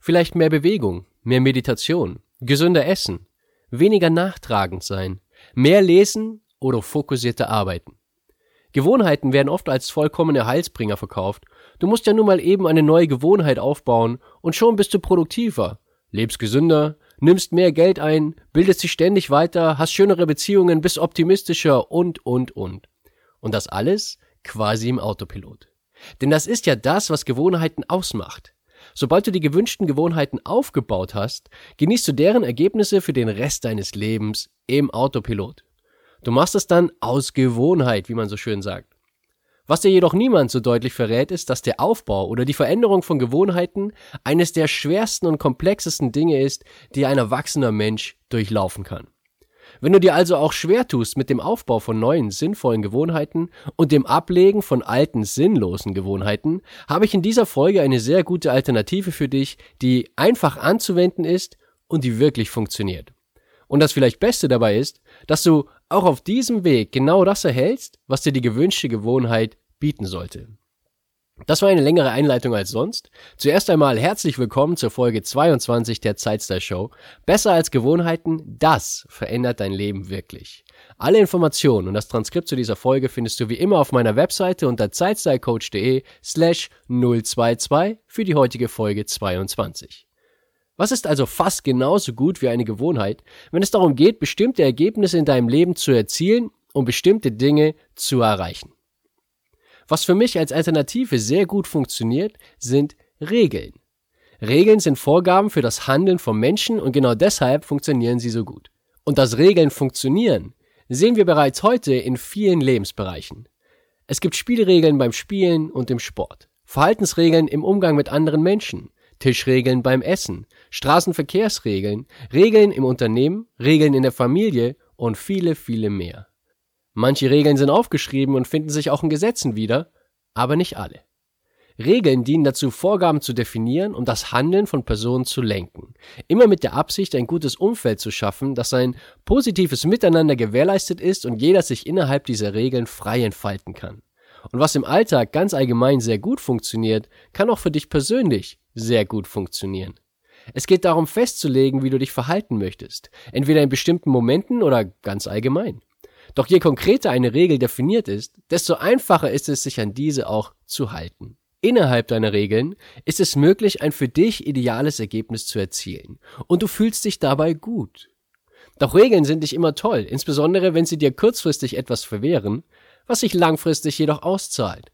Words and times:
Vielleicht 0.00 0.34
mehr 0.34 0.50
Bewegung, 0.50 1.06
mehr 1.22 1.40
Meditation, 1.40 2.20
gesünder 2.40 2.86
essen, 2.86 3.26
weniger 3.70 4.08
nachtragend 4.08 4.82
sein, 4.82 5.20
mehr 5.54 5.82
lesen 5.82 6.40
oder 6.58 6.80
fokussierter 6.80 7.50
arbeiten. 7.50 7.96
Gewohnheiten 8.72 9.32
werden 9.32 9.48
oft 9.48 9.68
als 9.68 9.90
vollkommene 9.90 10.46
Heilsbringer 10.46 10.96
verkauft. 10.96 11.44
Du 11.78 11.86
musst 11.86 12.06
ja 12.06 12.12
nun 12.12 12.26
mal 12.26 12.40
eben 12.40 12.66
eine 12.66 12.82
neue 12.82 13.08
Gewohnheit 13.08 13.58
aufbauen 13.58 14.18
und 14.40 14.56
schon 14.56 14.76
bist 14.76 14.94
du 14.94 15.00
produktiver, 15.00 15.80
lebst 16.10 16.38
gesünder, 16.38 16.96
nimmst 17.18 17.52
mehr 17.52 17.72
Geld 17.72 17.98
ein, 17.98 18.36
bildest 18.52 18.82
dich 18.82 18.92
ständig 18.92 19.30
weiter, 19.30 19.76
hast 19.76 19.92
schönere 19.92 20.26
Beziehungen, 20.26 20.80
bist 20.80 20.98
optimistischer 20.98 21.90
und, 21.90 22.24
und, 22.24 22.52
und. 22.52 22.88
Und 23.40 23.54
das 23.54 23.66
alles 23.66 24.18
quasi 24.44 24.88
im 24.88 24.98
Autopilot. 24.98 25.68
Denn 26.22 26.30
das 26.30 26.46
ist 26.46 26.64
ja 26.66 26.76
das, 26.76 27.10
was 27.10 27.26
Gewohnheiten 27.26 27.84
ausmacht. 27.88 28.54
Sobald 28.94 29.26
du 29.26 29.32
die 29.32 29.40
gewünschten 29.40 29.86
Gewohnheiten 29.86 30.38
aufgebaut 30.44 31.14
hast, 31.14 31.50
genießt 31.76 32.08
du 32.08 32.12
deren 32.12 32.44
Ergebnisse 32.44 33.00
für 33.00 33.12
den 33.12 33.28
Rest 33.28 33.64
deines 33.64 33.94
Lebens 33.94 34.50
im 34.66 34.90
Autopilot. 34.90 35.64
Du 36.22 36.32
machst 36.32 36.54
es 36.54 36.66
dann 36.66 36.90
aus 37.00 37.32
Gewohnheit, 37.32 38.08
wie 38.08 38.14
man 38.14 38.28
so 38.28 38.36
schön 38.36 38.62
sagt. 38.62 38.94
Was 39.66 39.82
dir 39.82 39.90
jedoch 39.90 40.14
niemand 40.14 40.50
so 40.50 40.58
deutlich 40.58 40.92
verrät, 40.92 41.30
ist, 41.30 41.48
dass 41.48 41.62
der 41.62 41.78
Aufbau 41.78 42.26
oder 42.26 42.44
die 42.44 42.54
Veränderung 42.54 43.02
von 43.02 43.20
Gewohnheiten 43.20 43.92
eines 44.24 44.52
der 44.52 44.66
schwersten 44.66 45.26
und 45.26 45.38
komplexesten 45.38 46.10
Dinge 46.10 46.42
ist, 46.42 46.64
die 46.96 47.06
ein 47.06 47.18
erwachsener 47.18 47.70
Mensch 47.70 48.16
durchlaufen 48.30 48.82
kann. 48.82 49.06
Wenn 49.80 49.92
du 49.92 50.00
dir 50.00 50.14
also 50.14 50.36
auch 50.36 50.52
schwer 50.52 50.86
tust 50.86 51.16
mit 51.16 51.30
dem 51.30 51.40
Aufbau 51.40 51.78
von 51.78 51.98
neuen, 51.98 52.30
sinnvollen 52.30 52.82
Gewohnheiten 52.82 53.48
und 53.76 53.92
dem 53.92 54.04
Ablegen 54.04 54.60
von 54.60 54.82
alten, 54.82 55.24
sinnlosen 55.24 55.94
Gewohnheiten, 55.94 56.60
habe 56.88 57.06
ich 57.06 57.14
in 57.14 57.22
dieser 57.22 57.46
Folge 57.46 57.80
eine 57.80 57.98
sehr 57.98 58.22
gute 58.22 58.52
Alternative 58.52 59.10
für 59.10 59.28
dich, 59.28 59.56
die 59.80 60.10
einfach 60.16 60.58
anzuwenden 60.58 61.24
ist 61.24 61.56
und 61.88 62.04
die 62.04 62.18
wirklich 62.18 62.50
funktioniert. 62.50 63.12
Und 63.68 63.80
das 63.80 63.92
vielleicht 63.92 64.20
Beste 64.20 64.48
dabei 64.48 64.76
ist, 64.76 65.00
dass 65.26 65.42
du 65.42 65.66
auch 65.88 66.04
auf 66.04 66.20
diesem 66.20 66.64
Weg 66.64 66.92
genau 66.92 67.24
das 67.24 67.44
erhältst, 67.44 67.98
was 68.06 68.22
dir 68.22 68.32
die 68.32 68.40
gewünschte 68.40 68.88
Gewohnheit 68.88 69.56
bieten 69.78 70.06
sollte. 70.06 70.48
Das 71.46 71.62
war 71.62 71.68
eine 71.68 71.80
längere 71.80 72.10
Einleitung 72.10 72.54
als 72.54 72.70
sonst. 72.70 73.10
Zuerst 73.36 73.70
einmal 73.70 73.98
herzlich 73.98 74.38
willkommen 74.38 74.76
zur 74.76 74.90
Folge 74.90 75.22
22 75.22 76.00
der 76.00 76.16
Zeitstyle 76.16 76.60
Show. 76.60 76.90
Besser 77.26 77.52
als 77.52 77.70
Gewohnheiten, 77.70 78.42
das 78.58 79.06
verändert 79.08 79.60
dein 79.60 79.72
Leben 79.72 80.10
wirklich. 80.10 80.64
Alle 80.98 81.18
Informationen 81.18 81.88
und 81.88 81.94
das 81.94 82.08
Transkript 82.08 82.46
zu 82.46 82.56
dieser 82.56 82.76
Folge 82.76 83.08
findest 83.08 83.40
du 83.40 83.48
wie 83.48 83.54
immer 83.54 83.78
auf 83.78 83.90
meiner 83.90 84.16
Webseite 84.16 84.68
unter 84.68 84.92
zeitstylecoach.de 84.92 86.02
slash 86.22 86.68
022 86.88 87.98
für 88.06 88.24
die 88.24 88.34
heutige 88.34 88.68
Folge 88.68 89.06
22. 89.06 90.06
Was 90.76 90.92
ist 90.92 91.06
also 91.06 91.26
fast 91.26 91.64
genauso 91.64 92.12
gut 92.12 92.42
wie 92.42 92.48
eine 92.48 92.64
Gewohnheit, 92.64 93.22
wenn 93.50 93.62
es 93.62 93.70
darum 93.70 93.96
geht, 93.96 94.18
bestimmte 94.18 94.62
Ergebnisse 94.62 95.18
in 95.18 95.24
deinem 95.24 95.48
Leben 95.48 95.74
zu 95.76 95.92
erzielen 95.92 96.50
und 96.72 96.84
bestimmte 96.84 97.32
Dinge 97.32 97.74
zu 97.94 98.20
erreichen? 98.20 98.72
Was 99.90 100.04
für 100.04 100.14
mich 100.14 100.38
als 100.38 100.52
Alternative 100.52 101.18
sehr 101.18 101.46
gut 101.46 101.66
funktioniert, 101.66 102.36
sind 102.60 102.94
Regeln. 103.20 103.72
Regeln 104.40 104.78
sind 104.78 105.00
Vorgaben 105.00 105.50
für 105.50 105.62
das 105.62 105.88
Handeln 105.88 106.20
von 106.20 106.38
Menschen 106.38 106.78
und 106.78 106.92
genau 106.92 107.16
deshalb 107.16 107.64
funktionieren 107.64 108.20
sie 108.20 108.30
so 108.30 108.44
gut. 108.44 108.70
Und 109.02 109.18
dass 109.18 109.36
Regeln 109.36 109.70
funktionieren, 109.70 110.54
sehen 110.88 111.16
wir 111.16 111.24
bereits 111.24 111.64
heute 111.64 111.92
in 111.92 112.16
vielen 112.16 112.60
Lebensbereichen. 112.60 113.48
Es 114.06 114.20
gibt 114.20 114.36
Spielregeln 114.36 114.96
beim 114.96 115.10
Spielen 115.10 115.72
und 115.72 115.90
im 115.90 115.98
Sport, 115.98 116.48
Verhaltensregeln 116.66 117.48
im 117.48 117.64
Umgang 117.64 117.96
mit 117.96 118.10
anderen 118.10 118.42
Menschen, 118.44 118.90
Tischregeln 119.18 119.82
beim 119.82 120.02
Essen, 120.02 120.46
Straßenverkehrsregeln, 120.70 122.06
Regeln 122.32 122.70
im 122.70 122.84
Unternehmen, 122.84 123.48
Regeln 123.58 123.94
in 123.94 124.02
der 124.04 124.12
Familie 124.12 124.76
und 124.94 125.18
viele, 125.18 125.56
viele 125.56 125.90
mehr. 125.90 126.29
Manche 126.92 127.30
Regeln 127.30 127.56
sind 127.56 127.70
aufgeschrieben 127.70 128.34
und 128.34 128.48
finden 128.48 128.70
sich 128.70 128.90
auch 128.90 129.02
in 129.02 129.10
Gesetzen 129.10 129.56
wieder, 129.56 129.92
aber 130.34 130.56
nicht 130.56 130.76
alle. 130.76 131.00
Regeln 131.78 132.24
dienen 132.24 132.44
dazu, 132.44 132.70
Vorgaben 132.70 133.20
zu 133.20 133.32
definieren 133.32 133.94
und 133.94 134.08
das 134.08 134.32
Handeln 134.32 134.66
von 134.66 134.84
Personen 134.84 135.24
zu 135.24 135.40
lenken. 135.40 135.94
Immer 136.28 136.46
mit 136.46 136.62
der 136.62 136.74
Absicht, 136.74 137.14
ein 137.14 137.26
gutes 137.26 137.56
Umfeld 137.56 138.00
zu 138.00 138.10
schaffen, 138.10 138.54
das 138.54 138.74
ein 138.74 138.96
positives 139.24 139.84
Miteinander 139.86 140.36
gewährleistet 140.36 141.00
ist 141.00 141.24
und 141.24 141.40
jeder 141.40 141.62
sich 141.62 141.86
innerhalb 141.86 142.26
dieser 142.26 142.54
Regeln 142.54 142.86
frei 142.86 143.22
entfalten 143.24 143.72
kann. 143.72 144.02
Und 144.52 144.60
was 144.60 144.74
im 144.74 144.84
Alltag 144.84 145.32
ganz 145.32 145.54
allgemein 145.54 146.00
sehr 146.00 146.18
gut 146.18 146.40
funktioniert, 146.40 147.08
kann 147.32 147.50
auch 147.50 147.58
für 147.58 147.70
dich 147.70 147.88
persönlich 147.88 148.58
sehr 148.74 149.04
gut 149.04 149.26
funktionieren. 149.26 149.94
Es 150.54 150.66
geht 150.66 150.84
darum 150.84 151.06
festzulegen, 151.06 151.82
wie 151.82 151.90
du 151.90 151.98
dich 151.98 152.12
verhalten 152.12 152.56
möchtest, 152.58 153.10
entweder 153.32 153.62
in 153.62 153.68
bestimmten 153.68 154.10
Momenten 154.10 154.62
oder 154.62 154.84
ganz 154.84 155.26
allgemein. 155.26 155.82
Doch 156.34 156.46
je 156.46 156.58
konkreter 156.58 157.10
eine 157.10 157.34
Regel 157.34 157.58
definiert 157.58 158.08
ist, 158.08 158.34
desto 158.50 158.74
einfacher 158.74 159.30
ist 159.30 159.48
es, 159.48 159.62
sich 159.62 159.80
an 159.80 159.94
diese 159.94 160.28
auch 160.28 160.54
zu 160.66 160.92
halten. 160.92 161.36
Innerhalb 161.62 162.08
deiner 162.08 162.32
Regeln 162.32 162.74
ist 163.04 163.20
es 163.20 163.36
möglich, 163.36 163.82
ein 163.82 163.92
für 163.92 164.08
dich 164.08 164.46
ideales 164.46 164.98
Ergebnis 164.98 165.46
zu 165.46 165.58
erzielen. 165.58 166.18
Und 166.46 166.62
du 166.62 166.66
fühlst 166.66 167.04
dich 167.04 167.18
dabei 167.18 167.52
gut. 167.52 168.08
Doch 168.78 168.94
Regeln 168.94 169.24
sind 169.26 169.40
nicht 169.40 169.52
immer 169.52 169.74
toll, 169.74 170.06
insbesondere 170.08 170.72
wenn 170.72 170.86
sie 170.86 170.96
dir 170.96 171.12
kurzfristig 171.12 171.76
etwas 171.76 172.04
verwehren, 172.04 172.64
was 173.06 173.20
sich 173.20 173.34
langfristig 173.34 173.98
jedoch 173.98 174.22
auszahlt. 174.22 174.90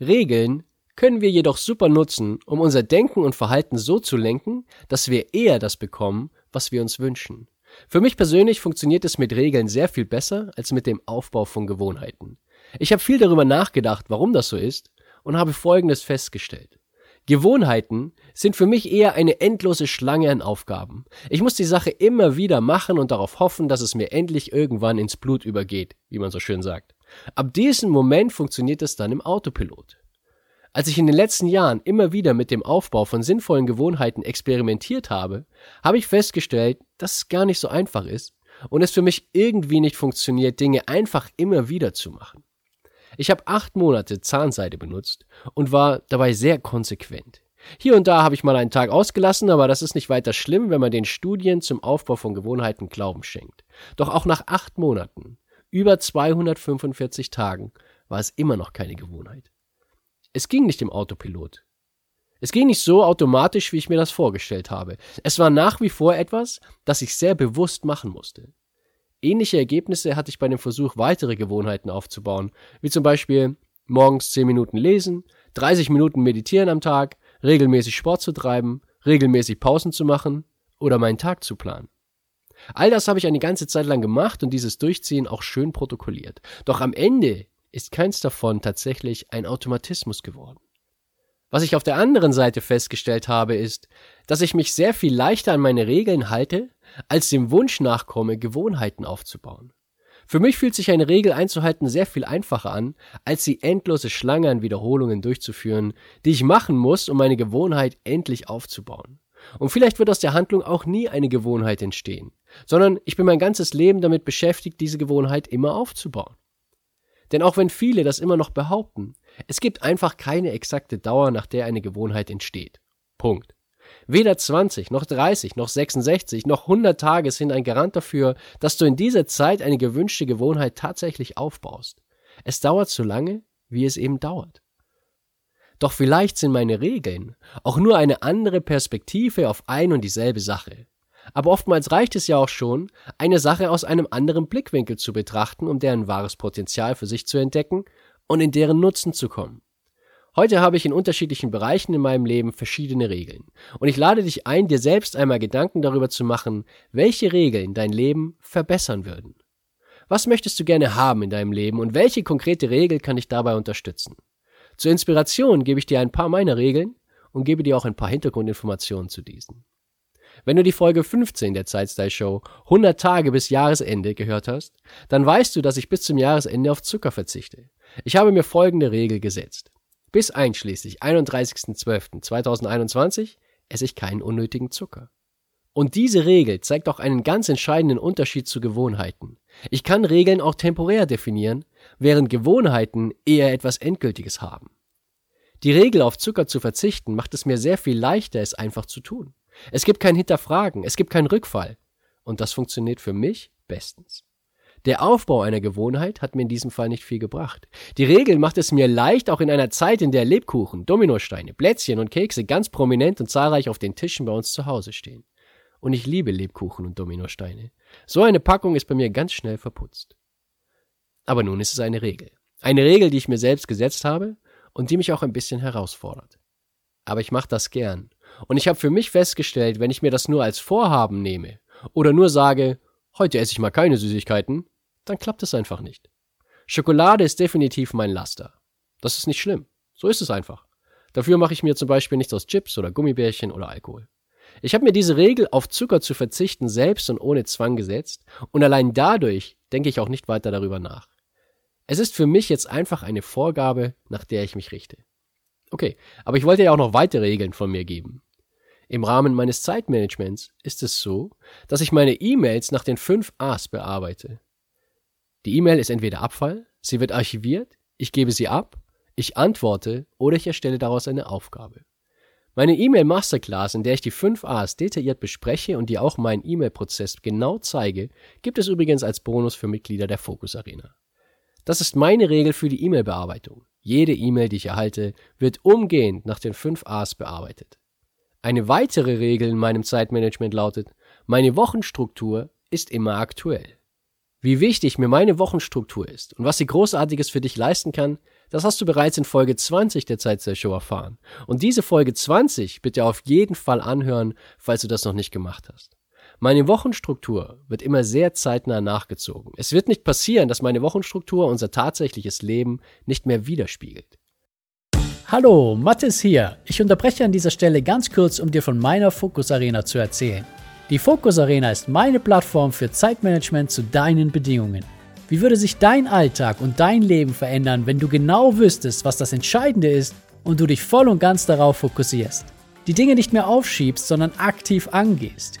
Regeln 0.00 0.62
können 0.96 1.20
wir 1.20 1.30
jedoch 1.30 1.58
super 1.58 1.88
nutzen, 1.88 2.38
um 2.46 2.60
unser 2.60 2.82
Denken 2.82 3.22
und 3.22 3.34
Verhalten 3.34 3.76
so 3.76 4.00
zu 4.00 4.16
lenken, 4.16 4.66
dass 4.88 5.08
wir 5.08 5.34
eher 5.34 5.58
das 5.58 5.76
bekommen, 5.76 6.30
was 6.52 6.72
wir 6.72 6.80
uns 6.80 6.98
wünschen. 6.98 7.48
Für 7.88 8.00
mich 8.00 8.16
persönlich 8.16 8.60
funktioniert 8.60 9.04
es 9.04 9.18
mit 9.18 9.32
Regeln 9.34 9.68
sehr 9.68 9.88
viel 9.88 10.04
besser 10.04 10.50
als 10.56 10.72
mit 10.72 10.86
dem 10.86 11.00
Aufbau 11.06 11.44
von 11.44 11.66
Gewohnheiten. 11.66 12.38
Ich 12.78 12.92
habe 12.92 13.00
viel 13.00 13.18
darüber 13.18 13.44
nachgedacht, 13.44 14.06
warum 14.08 14.32
das 14.32 14.48
so 14.48 14.56
ist, 14.56 14.90
und 15.22 15.36
habe 15.36 15.52
Folgendes 15.52 16.02
festgestellt. 16.02 16.78
Gewohnheiten 17.26 18.12
sind 18.34 18.56
für 18.56 18.66
mich 18.66 18.90
eher 18.90 19.14
eine 19.14 19.40
endlose 19.40 19.86
Schlange 19.86 20.30
an 20.30 20.42
Aufgaben. 20.42 21.04
Ich 21.28 21.42
muss 21.42 21.54
die 21.54 21.64
Sache 21.64 21.90
immer 21.90 22.36
wieder 22.36 22.60
machen 22.60 22.98
und 22.98 23.10
darauf 23.10 23.38
hoffen, 23.38 23.68
dass 23.68 23.82
es 23.82 23.94
mir 23.94 24.10
endlich 24.10 24.52
irgendwann 24.52 24.98
ins 24.98 25.16
Blut 25.16 25.44
übergeht, 25.44 25.94
wie 26.08 26.18
man 26.18 26.30
so 26.30 26.40
schön 26.40 26.62
sagt. 26.62 26.94
Ab 27.34 27.52
diesem 27.52 27.90
Moment 27.90 28.32
funktioniert 28.32 28.82
es 28.82 28.96
dann 28.96 29.12
im 29.12 29.20
Autopilot. 29.20 29.98
Als 30.72 30.88
ich 30.88 30.98
in 30.98 31.06
den 31.06 31.16
letzten 31.16 31.46
Jahren 31.46 31.80
immer 31.84 32.12
wieder 32.12 32.32
mit 32.32 32.50
dem 32.50 32.62
Aufbau 32.62 33.04
von 33.04 33.22
sinnvollen 33.22 33.66
Gewohnheiten 33.66 34.22
experimentiert 34.22 35.10
habe, 35.10 35.44
habe 35.82 35.98
ich 35.98 36.06
festgestellt, 36.06 36.78
dass 37.02 37.16
es 37.16 37.28
gar 37.28 37.44
nicht 37.44 37.58
so 37.58 37.68
einfach 37.68 38.04
ist 38.04 38.34
und 38.68 38.82
es 38.82 38.90
für 38.90 39.02
mich 39.02 39.28
irgendwie 39.32 39.80
nicht 39.80 39.96
funktioniert, 39.96 40.60
Dinge 40.60 40.86
einfach 40.88 41.28
immer 41.36 41.68
wieder 41.68 41.92
zu 41.92 42.10
machen. 42.10 42.44
Ich 43.16 43.30
habe 43.30 43.46
acht 43.46 43.76
Monate 43.76 44.20
Zahnseide 44.20 44.78
benutzt 44.78 45.26
und 45.54 45.72
war 45.72 46.02
dabei 46.08 46.32
sehr 46.32 46.58
konsequent. 46.58 47.42
Hier 47.78 47.94
und 47.94 48.06
da 48.06 48.22
habe 48.22 48.34
ich 48.34 48.44
mal 48.44 48.56
einen 48.56 48.70
Tag 48.70 48.90
ausgelassen, 48.90 49.50
aber 49.50 49.68
das 49.68 49.82
ist 49.82 49.94
nicht 49.94 50.08
weiter 50.08 50.32
schlimm, 50.32 50.70
wenn 50.70 50.80
man 50.80 50.90
den 50.90 51.04
Studien 51.04 51.60
zum 51.60 51.82
Aufbau 51.82 52.16
von 52.16 52.34
Gewohnheiten 52.34 52.88
Glauben 52.88 53.22
schenkt. 53.22 53.64
Doch 53.96 54.08
auch 54.08 54.24
nach 54.24 54.44
acht 54.46 54.78
Monaten, 54.78 55.38
über 55.70 55.98
245 55.98 57.30
Tagen, 57.30 57.72
war 58.08 58.18
es 58.18 58.30
immer 58.30 58.56
noch 58.56 58.72
keine 58.72 58.94
Gewohnheit. 58.94 59.50
Es 60.32 60.48
ging 60.48 60.64
nicht 60.64 60.80
im 60.80 60.90
Autopilot. 60.90 61.64
Es 62.40 62.52
ging 62.52 62.66
nicht 62.66 62.80
so 62.80 63.04
automatisch, 63.04 63.72
wie 63.72 63.76
ich 63.76 63.88
mir 63.88 63.96
das 63.96 64.10
vorgestellt 64.10 64.70
habe. 64.70 64.96
Es 65.22 65.38
war 65.38 65.50
nach 65.50 65.80
wie 65.80 65.90
vor 65.90 66.14
etwas, 66.14 66.60
das 66.84 67.02
ich 67.02 67.14
sehr 67.14 67.34
bewusst 67.34 67.84
machen 67.84 68.10
musste. 68.10 68.52
Ähnliche 69.22 69.58
Ergebnisse 69.58 70.16
hatte 70.16 70.30
ich 70.30 70.38
bei 70.38 70.48
dem 70.48 70.58
Versuch, 70.58 70.96
weitere 70.96 71.36
Gewohnheiten 71.36 71.90
aufzubauen, 71.90 72.52
wie 72.80 72.90
zum 72.90 73.02
Beispiel 73.02 73.56
morgens 73.86 74.30
10 74.30 74.46
Minuten 74.46 74.78
lesen, 74.78 75.24
30 75.54 75.90
Minuten 75.90 76.22
meditieren 76.22 76.70
am 76.70 76.80
Tag, 76.80 77.16
regelmäßig 77.42 77.94
Sport 77.94 78.22
zu 78.22 78.32
treiben, 78.32 78.80
regelmäßig 79.04 79.60
Pausen 79.60 79.92
zu 79.92 80.04
machen 80.04 80.44
oder 80.78 80.98
meinen 80.98 81.18
Tag 81.18 81.44
zu 81.44 81.56
planen. 81.56 81.88
All 82.74 82.90
das 82.90 83.08
habe 83.08 83.18
ich 83.18 83.26
eine 83.26 83.38
ganze 83.38 83.66
Zeit 83.66 83.86
lang 83.86 84.00
gemacht 84.00 84.42
und 84.42 84.50
dieses 84.50 84.78
Durchziehen 84.78 85.26
auch 85.26 85.42
schön 85.42 85.72
protokolliert. 85.72 86.40
Doch 86.64 86.80
am 86.80 86.92
Ende 86.92 87.46
ist 87.72 87.92
keins 87.92 88.20
davon 88.20 88.60
tatsächlich 88.60 89.32
ein 89.32 89.46
Automatismus 89.46 90.22
geworden. 90.22 90.58
Was 91.50 91.64
ich 91.64 91.74
auf 91.74 91.82
der 91.82 91.96
anderen 91.96 92.32
Seite 92.32 92.60
festgestellt 92.60 93.26
habe, 93.26 93.56
ist, 93.56 93.88
dass 94.26 94.40
ich 94.40 94.54
mich 94.54 94.72
sehr 94.72 94.94
viel 94.94 95.14
leichter 95.14 95.52
an 95.52 95.60
meine 95.60 95.88
Regeln 95.88 96.30
halte, 96.30 96.70
als 97.08 97.28
dem 97.28 97.50
Wunsch 97.50 97.80
nachkomme, 97.80 98.38
Gewohnheiten 98.38 99.04
aufzubauen. 99.04 99.72
Für 100.28 100.38
mich 100.38 100.58
fühlt 100.58 100.76
sich 100.76 100.92
eine 100.92 101.08
Regel 101.08 101.32
einzuhalten 101.32 101.88
sehr 101.88 102.06
viel 102.06 102.24
einfacher 102.24 102.72
an, 102.72 102.94
als 103.24 103.42
die 103.42 103.64
endlose 103.64 104.10
Schlange 104.10 104.48
an 104.48 104.62
Wiederholungen 104.62 105.22
durchzuführen, 105.22 105.92
die 106.24 106.30
ich 106.30 106.44
machen 106.44 106.76
muss, 106.76 107.08
um 107.08 107.16
meine 107.16 107.36
Gewohnheit 107.36 107.98
endlich 108.04 108.48
aufzubauen. 108.48 109.18
Und 109.58 109.70
vielleicht 109.70 109.98
wird 109.98 110.08
aus 110.08 110.20
der 110.20 110.32
Handlung 110.32 110.62
auch 110.62 110.86
nie 110.86 111.08
eine 111.08 111.28
Gewohnheit 111.28 111.82
entstehen, 111.82 112.30
sondern 112.64 113.00
ich 113.04 113.16
bin 113.16 113.26
mein 113.26 113.40
ganzes 113.40 113.74
Leben 113.74 114.00
damit 114.00 114.24
beschäftigt, 114.24 114.80
diese 114.80 114.98
Gewohnheit 114.98 115.48
immer 115.48 115.74
aufzubauen. 115.74 116.36
Denn 117.32 117.42
auch 117.42 117.56
wenn 117.56 117.70
viele 117.70 118.04
das 118.04 118.18
immer 118.18 118.36
noch 118.36 118.50
behaupten, 118.50 119.14
es 119.46 119.60
gibt 119.60 119.82
einfach 119.82 120.16
keine 120.16 120.52
exakte 120.52 120.98
Dauer, 120.98 121.30
nach 121.30 121.46
der 121.46 121.66
eine 121.66 121.80
Gewohnheit 121.80 122.30
entsteht. 122.30 122.80
Punkt. 123.18 123.54
Weder 124.06 124.36
20, 124.36 124.90
noch 124.90 125.04
30, 125.04 125.56
noch 125.56 125.68
66, 125.68 126.46
noch 126.46 126.62
100 126.62 127.00
Tage 127.00 127.30
sind 127.30 127.52
ein 127.52 127.64
Garant 127.64 127.96
dafür, 127.96 128.34
dass 128.60 128.76
du 128.76 128.84
in 128.84 128.96
dieser 128.96 129.26
Zeit 129.26 129.62
eine 129.62 129.78
gewünschte 129.78 130.26
Gewohnheit 130.26 130.76
tatsächlich 130.76 131.36
aufbaust. 131.36 132.02
Es 132.44 132.60
dauert 132.60 132.88
so 132.88 133.02
lange, 133.02 133.42
wie 133.68 133.84
es 133.84 133.96
eben 133.96 134.20
dauert. 134.20 134.62
Doch 135.78 135.92
vielleicht 135.92 136.36
sind 136.36 136.52
meine 136.52 136.80
Regeln 136.80 137.36
auch 137.64 137.78
nur 137.78 137.96
eine 137.96 138.22
andere 138.22 138.60
Perspektive 138.60 139.48
auf 139.48 139.62
ein 139.66 139.92
und 139.92 140.02
dieselbe 140.02 140.40
Sache. 140.40 140.86
Aber 141.34 141.50
oftmals 141.50 141.90
reicht 141.90 142.16
es 142.16 142.26
ja 142.26 142.36
auch 142.36 142.48
schon, 142.48 142.90
eine 143.18 143.38
Sache 143.38 143.70
aus 143.70 143.84
einem 143.84 144.06
anderen 144.10 144.48
Blickwinkel 144.48 144.96
zu 144.96 145.12
betrachten, 145.12 145.68
um 145.68 145.78
deren 145.78 146.06
wahres 146.06 146.36
Potenzial 146.36 146.94
für 146.94 147.06
sich 147.06 147.26
zu 147.26 147.38
entdecken 147.38 147.84
und 148.26 148.40
in 148.40 148.50
deren 148.50 148.80
Nutzen 148.80 149.12
zu 149.12 149.28
kommen. 149.28 149.62
Heute 150.36 150.60
habe 150.60 150.76
ich 150.76 150.86
in 150.86 150.92
unterschiedlichen 150.92 151.50
Bereichen 151.50 151.92
in 151.92 152.00
meinem 152.00 152.24
Leben 152.24 152.52
verschiedene 152.52 153.10
Regeln. 153.10 153.46
Und 153.80 153.88
ich 153.88 153.96
lade 153.96 154.22
dich 154.22 154.46
ein, 154.46 154.68
dir 154.68 154.78
selbst 154.78 155.16
einmal 155.16 155.40
Gedanken 155.40 155.82
darüber 155.82 156.08
zu 156.08 156.24
machen, 156.24 156.64
welche 156.92 157.32
Regeln 157.32 157.74
dein 157.74 157.90
Leben 157.90 158.36
verbessern 158.40 159.04
würden. 159.04 159.34
Was 160.08 160.26
möchtest 160.26 160.58
du 160.58 160.64
gerne 160.64 160.94
haben 160.94 161.22
in 161.22 161.30
deinem 161.30 161.52
Leben 161.52 161.80
und 161.80 161.94
welche 161.94 162.22
konkrete 162.22 162.70
Regel 162.70 163.00
kann 163.00 163.16
dich 163.16 163.28
dabei 163.28 163.56
unterstützen? 163.56 164.16
Zur 164.76 164.92
Inspiration 164.92 165.64
gebe 165.64 165.78
ich 165.78 165.86
dir 165.86 166.00
ein 166.00 166.12
paar 166.12 166.28
meiner 166.28 166.56
Regeln 166.56 166.96
und 167.32 167.44
gebe 167.44 167.62
dir 167.62 167.76
auch 167.76 167.84
ein 167.84 167.96
paar 167.96 168.08
Hintergrundinformationen 168.08 169.08
zu 169.08 169.22
diesen. 169.22 169.64
Wenn 170.44 170.56
du 170.56 170.62
die 170.62 170.72
Folge 170.72 171.04
15 171.04 171.54
der 171.54 171.66
Zeitstyle 171.66 172.10
Show 172.10 172.42
100 172.64 172.98
Tage 172.98 173.30
bis 173.32 173.50
Jahresende 173.50 174.14
gehört 174.14 174.48
hast, 174.48 174.74
dann 175.08 175.26
weißt 175.26 175.54
du, 175.56 175.62
dass 175.62 175.76
ich 175.76 175.88
bis 175.88 176.02
zum 176.02 176.18
Jahresende 176.18 176.70
auf 176.70 176.82
Zucker 176.82 177.10
verzichte. 177.10 177.70
Ich 178.04 178.16
habe 178.16 178.32
mir 178.32 178.44
folgende 178.44 178.90
Regel 178.90 179.20
gesetzt. 179.20 179.70
Bis 180.12 180.30
einschließlich 180.30 181.02
31.12.2021 181.02 183.36
esse 183.68 183.84
ich 183.84 183.94
keinen 183.94 184.22
unnötigen 184.22 184.70
Zucker. 184.70 185.10
Und 185.72 185.94
diese 185.94 186.26
Regel 186.26 186.60
zeigt 186.60 186.88
auch 186.88 186.98
einen 186.98 187.22
ganz 187.22 187.48
entscheidenden 187.48 187.98
Unterschied 187.98 188.48
zu 188.48 188.60
Gewohnheiten. 188.60 189.38
Ich 189.70 189.84
kann 189.84 190.04
Regeln 190.04 190.40
auch 190.40 190.56
temporär 190.56 191.06
definieren, 191.06 191.64
während 191.98 192.28
Gewohnheiten 192.28 193.12
eher 193.24 193.52
etwas 193.52 193.76
Endgültiges 193.76 194.42
haben. 194.42 194.70
Die 195.62 195.72
Regel 195.72 196.02
auf 196.02 196.18
Zucker 196.18 196.46
zu 196.46 196.58
verzichten 196.58 197.14
macht 197.14 197.34
es 197.34 197.46
mir 197.46 197.58
sehr 197.58 197.78
viel 197.78 197.98
leichter, 197.98 198.40
es 198.40 198.54
einfach 198.54 198.86
zu 198.86 199.00
tun. 199.00 199.34
Es 199.72 199.84
gibt 199.84 200.00
kein 200.00 200.16
Hinterfragen, 200.16 200.84
es 200.84 200.96
gibt 200.96 201.10
keinen 201.10 201.26
Rückfall. 201.26 201.76
Und 202.22 202.40
das 202.40 202.52
funktioniert 202.52 203.00
für 203.00 203.12
mich 203.12 203.50
bestens. 203.66 204.24
Der 204.86 205.02
Aufbau 205.02 205.42
einer 205.42 205.60
Gewohnheit 205.60 206.22
hat 206.22 206.34
mir 206.34 206.42
in 206.42 206.48
diesem 206.48 206.70
Fall 206.70 206.88
nicht 206.88 207.04
viel 207.04 207.18
gebracht. 207.18 207.68
Die 207.98 208.04
Regel 208.04 208.38
macht 208.38 208.56
es 208.56 208.72
mir 208.72 208.88
leicht, 208.88 209.28
auch 209.28 209.40
in 209.40 209.50
einer 209.50 209.68
Zeit, 209.68 210.00
in 210.00 210.10
der 210.10 210.24
Lebkuchen, 210.24 210.86
Dominosteine, 210.86 211.52
Plätzchen 211.52 211.98
und 211.98 212.10
Kekse 212.10 212.44
ganz 212.44 212.70
prominent 212.70 213.20
und 213.20 213.28
zahlreich 213.28 213.68
auf 213.68 213.78
den 213.78 213.94
Tischen 213.94 214.24
bei 214.24 214.32
uns 214.32 214.52
zu 214.52 214.64
Hause 214.64 214.92
stehen. 214.92 215.24
Und 215.80 215.92
ich 215.92 216.06
liebe 216.06 216.30
Lebkuchen 216.30 216.86
und 216.86 216.98
Dominosteine. 216.98 217.72
So 218.06 218.22
eine 218.22 218.40
Packung 218.40 218.74
ist 218.74 218.86
bei 218.86 218.94
mir 218.94 219.10
ganz 219.10 219.32
schnell 219.32 219.58
verputzt. 219.58 220.16
Aber 221.26 221.42
nun 221.42 221.60
ist 221.60 221.72
es 221.72 221.80
eine 221.80 222.00
Regel. 222.00 222.30
Eine 222.60 222.84
Regel, 222.84 223.10
die 223.10 223.18
ich 223.18 223.28
mir 223.28 223.38
selbst 223.38 223.68
gesetzt 223.68 224.04
habe 224.04 224.36
und 224.72 224.90
die 224.90 224.96
mich 224.96 225.12
auch 225.12 225.22
ein 225.22 225.32
bisschen 225.32 225.60
herausfordert. 225.60 226.38
Aber 227.04 227.20
ich 227.20 227.32
mache 227.32 227.48
das 227.48 227.70
gern. 227.70 228.10
Und 228.46 228.56
ich 228.56 228.68
habe 228.68 228.78
für 228.78 228.90
mich 228.90 229.10
festgestellt, 229.10 229.80
wenn 229.80 229.90
ich 229.90 230.02
mir 230.02 230.10
das 230.10 230.28
nur 230.28 230.42
als 230.42 230.58
Vorhaben 230.58 231.22
nehme 231.22 231.60
oder 231.92 232.12
nur 232.12 232.28
sage, 232.28 232.78
heute 233.18 233.38
esse 233.38 233.52
ich 233.52 233.58
mal 233.58 233.70
keine 233.70 233.96
Süßigkeiten, 233.96 234.66
dann 235.04 235.18
klappt 235.18 235.42
es 235.42 235.54
einfach 235.54 235.80
nicht. 235.80 236.10
Schokolade 236.66 237.24
ist 237.24 237.40
definitiv 237.40 237.92
mein 237.92 238.10
Laster. 238.10 238.54
Das 239.00 239.18
ist 239.18 239.26
nicht 239.26 239.40
schlimm. 239.40 239.66
So 239.94 240.08
ist 240.08 240.20
es 240.20 240.30
einfach. 240.30 240.66
Dafür 241.12 241.38
mache 241.38 241.52
ich 241.52 241.62
mir 241.62 241.74
zum 241.74 241.88
Beispiel 241.88 242.18
nichts 242.18 242.32
aus 242.32 242.46
Chips 242.46 242.78
oder 242.78 242.92
Gummibärchen 242.92 243.50
oder 243.50 243.68
Alkohol. 243.68 244.08
Ich 244.62 244.74
habe 244.74 244.84
mir 244.84 244.92
diese 244.92 245.16
Regel, 245.16 245.48
auf 245.50 245.68
Zucker 245.68 246.00
zu 246.00 246.14
verzichten, 246.14 246.68
selbst 246.68 247.10
und 247.10 247.18
ohne 247.18 247.44
Zwang 247.44 247.76
gesetzt 247.76 248.24
und 248.50 248.62
allein 248.62 248.92
dadurch 248.92 249.56
denke 249.72 249.88
ich 249.88 250.00
auch 250.00 250.08
nicht 250.08 250.28
weiter 250.28 250.50
darüber 250.50 250.78
nach. 250.78 251.08
Es 251.86 251.98
ist 251.98 252.14
für 252.14 252.26
mich 252.26 252.48
jetzt 252.48 252.70
einfach 252.70 253.02
eine 253.02 253.22
Vorgabe, 253.22 253.94
nach 254.08 254.24
der 254.24 254.44
ich 254.44 254.54
mich 254.54 254.70
richte. 254.72 254.98
Okay, 255.70 255.96
aber 256.24 256.36
ich 256.36 256.44
wollte 256.44 256.64
ja 256.64 256.72
auch 256.72 256.76
noch 256.76 256.94
weitere 256.94 257.26
Regeln 257.26 257.52
von 257.52 257.70
mir 257.70 257.84
geben. 257.84 258.22
Im 258.88 259.04
Rahmen 259.04 259.34
meines 259.34 259.62
Zeitmanagements 259.62 260.50
ist 260.64 260.82
es 260.82 261.00
so, 261.00 261.30
dass 261.68 261.80
ich 261.80 261.92
meine 261.92 262.14
E-Mails 262.14 262.72
nach 262.72 262.82
den 262.82 262.96
fünf 262.96 263.32
A's 263.38 263.68
bearbeite. 263.68 264.40
Die 265.46 265.56
E-Mail 265.56 265.78
ist 265.78 265.90
entweder 265.90 266.20
Abfall, 266.20 266.66
sie 266.80 266.98
wird 266.98 267.12
archiviert, 267.12 267.78
ich 267.98 268.10
gebe 268.10 268.32
sie 268.32 268.48
ab, 268.48 268.76
ich 269.14 269.36
antworte 269.36 270.06
oder 270.18 270.36
ich 270.36 270.46
erstelle 270.46 270.78
daraus 270.78 271.06
eine 271.06 271.28
Aufgabe. 271.28 271.84
Meine 272.56 272.76
E-Mail 272.76 273.04
Masterclass, 273.04 273.74
in 273.74 273.84
der 273.84 273.94
ich 273.94 274.00
die 274.00 274.10
fünf 274.10 274.44
A's 274.44 274.76
detailliert 274.76 275.20
bespreche 275.20 275.78
und 275.78 275.88
dir 275.88 276.02
auch 276.02 276.18
meinen 276.18 276.44
E-Mail-Prozess 276.44 277.22
genau 277.22 277.58
zeige, 277.58 278.08
gibt 278.42 278.58
es 278.58 278.66
übrigens 278.66 279.04
als 279.04 279.20
Bonus 279.20 279.54
für 279.54 279.68
Mitglieder 279.68 280.08
der 280.08 280.18
Focus 280.18 280.56
Arena. 280.56 280.96
Das 281.64 281.80
ist 281.80 281.94
meine 281.94 282.28
Regel 282.28 282.52
für 282.52 282.68
die 282.68 282.82
E-Mail-Bearbeitung. 282.84 283.64
Jede 283.82 284.12
E-Mail, 284.12 284.48
die 284.48 284.56
ich 284.56 284.66
erhalte, 284.66 285.14
wird 285.38 285.64
umgehend 285.64 286.26
nach 286.26 286.38
den 286.38 286.54
fünf 286.54 286.82
A's 286.86 287.14
bearbeitet. 287.14 287.78
Eine 288.42 288.68
weitere 288.68 289.16
Regel 289.16 289.48
in 289.48 289.58
meinem 289.58 289.84
Zeitmanagement 289.84 290.54
lautet, 290.54 290.94
meine 291.26 291.56
Wochenstruktur 291.56 292.50
ist 292.70 292.90
immer 292.90 293.16
aktuell. 293.16 293.78
Wie 294.42 294.60
wichtig 294.60 294.96
mir 294.96 295.08
meine 295.08 295.38
Wochenstruktur 295.38 296.08
ist 296.08 296.32
und 296.38 296.46
was 296.46 296.56
sie 296.56 296.64
Großartiges 296.64 297.28
für 297.28 297.42
dich 297.42 297.56
leisten 297.56 297.92
kann, 297.92 298.18
das 298.48 298.64
hast 298.64 298.80
du 298.80 298.86
bereits 298.86 299.18
in 299.18 299.24
Folge 299.24 299.54
20 299.54 300.06
der 300.06 300.18
Zeit 300.18 300.46
erfahren. 300.46 301.18
Und 301.46 301.62
diese 301.62 301.82
Folge 301.82 302.14
20 302.14 302.80
bitte 302.80 303.04
auf 303.04 303.20
jeden 303.26 303.54
Fall 303.54 303.82
anhören, 303.82 304.34
falls 304.58 304.80
du 304.80 304.88
das 304.88 305.04
noch 305.04 305.12
nicht 305.12 305.30
gemacht 305.30 305.68
hast. 305.70 305.99
Meine 306.42 306.66
Wochenstruktur 306.68 307.58
wird 307.68 307.82
immer 307.82 308.02
sehr 308.02 308.32
zeitnah 308.32 308.80
nachgezogen. 308.80 309.52
Es 309.58 309.74
wird 309.74 309.88
nicht 309.88 310.04
passieren, 310.04 310.48
dass 310.48 310.62
meine 310.62 310.80
Wochenstruktur 310.80 311.46
unser 311.46 311.70
tatsächliches 311.70 312.40
Leben 312.40 312.80
nicht 313.04 313.26
mehr 313.26 313.46
widerspiegelt. 313.46 314.18
Hallo, 315.26 315.76
Mathis 315.76 316.18
hier. 316.22 316.56
Ich 316.64 316.80
unterbreche 316.80 317.26
an 317.26 317.32
dieser 317.32 317.50
Stelle 317.50 317.82
ganz 317.82 318.10
kurz, 318.10 318.38
um 318.38 318.50
dir 318.50 318.62
von 318.62 318.78
meiner 318.78 319.10
Fokus 319.10 319.52
Arena 319.52 319.84
zu 319.84 319.98
erzählen. 319.98 320.46
Die 320.88 320.98
Fokus 320.98 321.38
Arena 321.38 321.70
ist 321.70 321.90
meine 321.90 322.18
Plattform 322.18 322.72
für 322.72 322.90
Zeitmanagement 322.90 323.70
zu 323.70 323.82
deinen 323.82 324.30
Bedingungen. 324.30 324.82
Wie 325.28 325.42
würde 325.42 325.56
sich 325.56 325.76
dein 325.76 326.06
Alltag 326.06 326.62
und 326.62 326.80
dein 326.80 327.02
Leben 327.02 327.34
verändern, 327.34 327.84
wenn 327.84 327.98
du 327.98 328.08
genau 328.08 328.56
wüsstest, 328.56 329.04
was 329.04 329.18
das 329.18 329.34
Entscheidende 329.34 329.90
ist 329.90 330.14
und 330.42 330.58
du 330.58 330.66
dich 330.66 330.82
voll 330.82 331.06
und 331.08 331.18
ganz 331.18 331.44
darauf 331.44 331.76
fokussierst? 331.76 332.46
Die 332.86 332.94
Dinge 332.94 333.14
nicht 333.14 333.34
mehr 333.34 333.46
aufschiebst, 333.46 334.08
sondern 334.08 334.32
aktiv 334.38 334.88
angehst. 334.92 335.60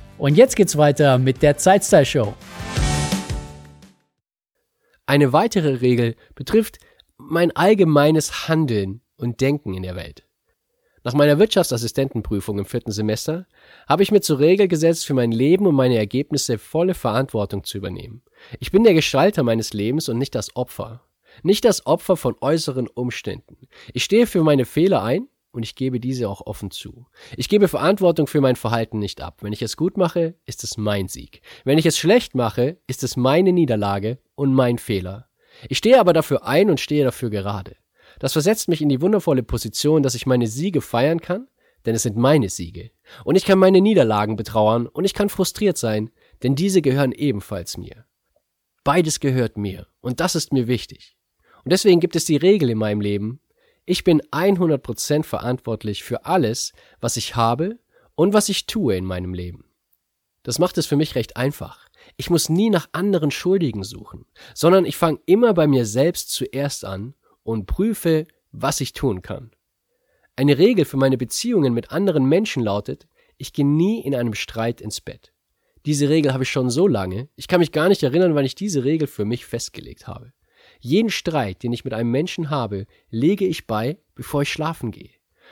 Und 0.21 0.35
jetzt 0.35 0.55
geht's 0.55 0.77
weiter 0.77 1.17
mit 1.17 1.41
der 1.41 1.57
Zeitstyle 1.57 2.05
Show. 2.05 2.35
Eine 5.07 5.33
weitere 5.33 5.77
Regel 5.77 6.15
betrifft 6.35 6.77
mein 7.17 7.49
allgemeines 7.55 8.47
Handeln 8.47 9.01
und 9.15 9.41
Denken 9.41 9.73
in 9.73 9.81
der 9.81 9.95
Welt. 9.95 10.27
Nach 11.03 11.15
meiner 11.15 11.39
Wirtschaftsassistentenprüfung 11.39 12.59
im 12.59 12.65
vierten 12.65 12.91
Semester 12.91 13.47
habe 13.89 14.03
ich 14.03 14.11
mir 14.11 14.21
zur 14.21 14.37
Regel 14.37 14.67
gesetzt, 14.67 15.07
für 15.07 15.15
mein 15.15 15.31
Leben 15.31 15.65
und 15.65 15.73
meine 15.73 15.97
Ergebnisse 15.97 16.59
volle 16.59 16.93
Verantwortung 16.93 17.63
zu 17.63 17.79
übernehmen. 17.79 18.21
Ich 18.59 18.69
bin 18.69 18.83
der 18.83 18.93
Gestalter 18.93 19.41
meines 19.41 19.73
Lebens 19.73 20.07
und 20.07 20.19
nicht 20.19 20.35
das 20.35 20.55
Opfer. 20.55 21.01
Nicht 21.41 21.65
das 21.65 21.87
Opfer 21.87 22.15
von 22.15 22.35
äußeren 22.41 22.87
Umständen. 22.87 23.57
Ich 23.91 24.03
stehe 24.03 24.27
für 24.27 24.43
meine 24.43 24.65
Fehler 24.65 25.01
ein 25.01 25.29
und 25.51 25.63
ich 25.63 25.75
gebe 25.75 25.99
diese 25.99 26.29
auch 26.29 26.41
offen 26.41 26.71
zu. 26.71 27.07
Ich 27.37 27.49
gebe 27.49 27.67
Verantwortung 27.67 28.27
für 28.27 28.41
mein 28.41 28.55
Verhalten 28.55 28.99
nicht 28.99 29.21
ab. 29.21 29.39
Wenn 29.41 29.53
ich 29.53 29.61
es 29.61 29.77
gut 29.77 29.97
mache, 29.97 30.35
ist 30.45 30.63
es 30.63 30.77
mein 30.77 31.07
Sieg. 31.07 31.41
Wenn 31.63 31.77
ich 31.77 31.85
es 31.85 31.97
schlecht 31.97 32.35
mache, 32.35 32.77
ist 32.87 33.03
es 33.03 33.17
meine 33.17 33.51
Niederlage 33.51 34.19
und 34.35 34.53
mein 34.53 34.77
Fehler. 34.77 35.27
Ich 35.69 35.77
stehe 35.77 35.99
aber 35.99 36.13
dafür 36.13 36.45
ein 36.45 36.69
und 36.69 36.79
stehe 36.79 37.03
dafür 37.03 37.29
gerade. 37.29 37.75
Das 38.19 38.33
versetzt 38.33 38.67
mich 38.67 38.81
in 38.81 38.89
die 38.89 39.01
wundervolle 39.01 39.43
Position, 39.43 40.03
dass 40.03 40.15
ich 40.15 40.25
meine 40.25 40.47
Siege 40.47 40.81
feiern 40.81 41.21
kann, 41.21 41.47
denn 41.85 41.95
es 41.95 42.03
sind 42.03 42.17
meine 42.17 42.49
Siege. 42.49 42.91
Und 43.23 43.35
ich 43.35 43.45
kann 43.45 43.59
meine 43.59 43.81
Niederlagen 43.81 44.35
betrauern 44.35 44.87
und 44.87 45.05
ich 45.05 45.13
kann 45.13 45.29
frustriert 45.29 45.77
sein, 45.77 46.11
denn 46.43 46.55
diese 46.55 46.81
gehören 46.81 47.11
ebenfalls 47.11 47.77
mir. 47.77 48.05
Beides 48.83 49.19
gehört 49.19 49.57
mir 49.57 49.87
und 50.01 50.19
das 50.19 50.35
ist 50.35 50.53
mir 50.53 50.67
wichtig. 50.67 51.17
Und 51.63 51.71
deswegen 51.71 51.99
gibt 51.99 52.15
es 52.15 52.25
die 52.25 52.37
Regel 52.37 52.69
in 52.69 52.77
meinem 52.77 53.01
Leben, 53.01 53.39
ich 53.91 54.05
bin 54.05 54.21
100% 54.31 55.23
verantwortlich 55.23 56.01
für 56.01 56.25
alles, 56.25 56.71
was 57.01 57.17
ich 57.17 57.35
habe 57.35 57.77
und 58.15 58.31
was 58.31 58.47
ich 58.47 58.65
tue 58.65 58.95
in 58.95 59.03
meinem 59.03 59.33
Leben. 59.33 59.65
Das 60.43 60.59
macht 60.59 60.77
es 60.77 60.85
für 60.85 60.95
mich 60.95 61.15
recht 61.15 61.35
einfach. 61.35 61.89
Ich 62.15 62.29
muss 62.29 62.47
nie 62.47 62.69
nach 62.69 62.87
anderen 62.93 63.31
Schuldigen 63.31 63.83
suchen, 63.83 64.25
sondern 64.53 64.85
ich 64.85 64.95
fange 64.95 65.19
immer 65.25 65.53
bei 65.53 65.67
mir 65.67 65.85
selbst 65.85 66.29
zuerst 66.29 66.85
an 66.85 67.15
und 67.43 67.65
prüfe, 67.65 68.27
was 68.53 68.79
ich 68.79 68.93
tun 68.93 69.21
kann. 69.21 69.51
Eine 70.37 70.57
Regel 70.57 70.85
für 70.85 70.95
meine 70.95 71.17
Beziehungen 71.17 71.73
mit 71.73 71.91
anderen 71.91 72.23
Menschen 72.23 72.63
lautet, 72.63 73.09
ich 73.37 73.51
gehe 73.51 73.67
nie 73.67 73.99
in 73.99 74.15
einem 74.15 74.35
Streit 74.35 74.79
ins 74.79 75.01
Bett. 75.01 75.33
Diese 75.85 76.07
Regel 76.07 76.31
habe 76.31 76.43
ich 76.43 76.49
schon 76.49 76.69
so 76.69 76.87
lange, 76.87 77.27
ich 77.35 77.49
kann 77.49 77.59
mich 77.59 77.73
gar 77.73 77.89
nicht 77.89 78.03
erinnern, 78.03 78.35
wann 78.35 78.45
ich 78.45 78.55
diese 78.55 78.85
Regel 78.85 79.09
für 79.09 79.25
mich 79.25 79.45
festgelegt 79.45 80.07
habe. 80.07 80.31
Jeden 80.81 81.11
Streit, 81.11 81.61
den 81.61 81.73
ich 81.73 81.85
mit 81.85 81.93
einem 81.93 82.09
Menschen 82.09 82.49
habe, 82.49 82.87
lege 83.09 83.45
ich 83.45 83.67
bei, 83.67 83.99
bevor 84.15 84.41
ich 84.41 84.51
schlafen 84.51 84.91
gehe. 84.91 85.11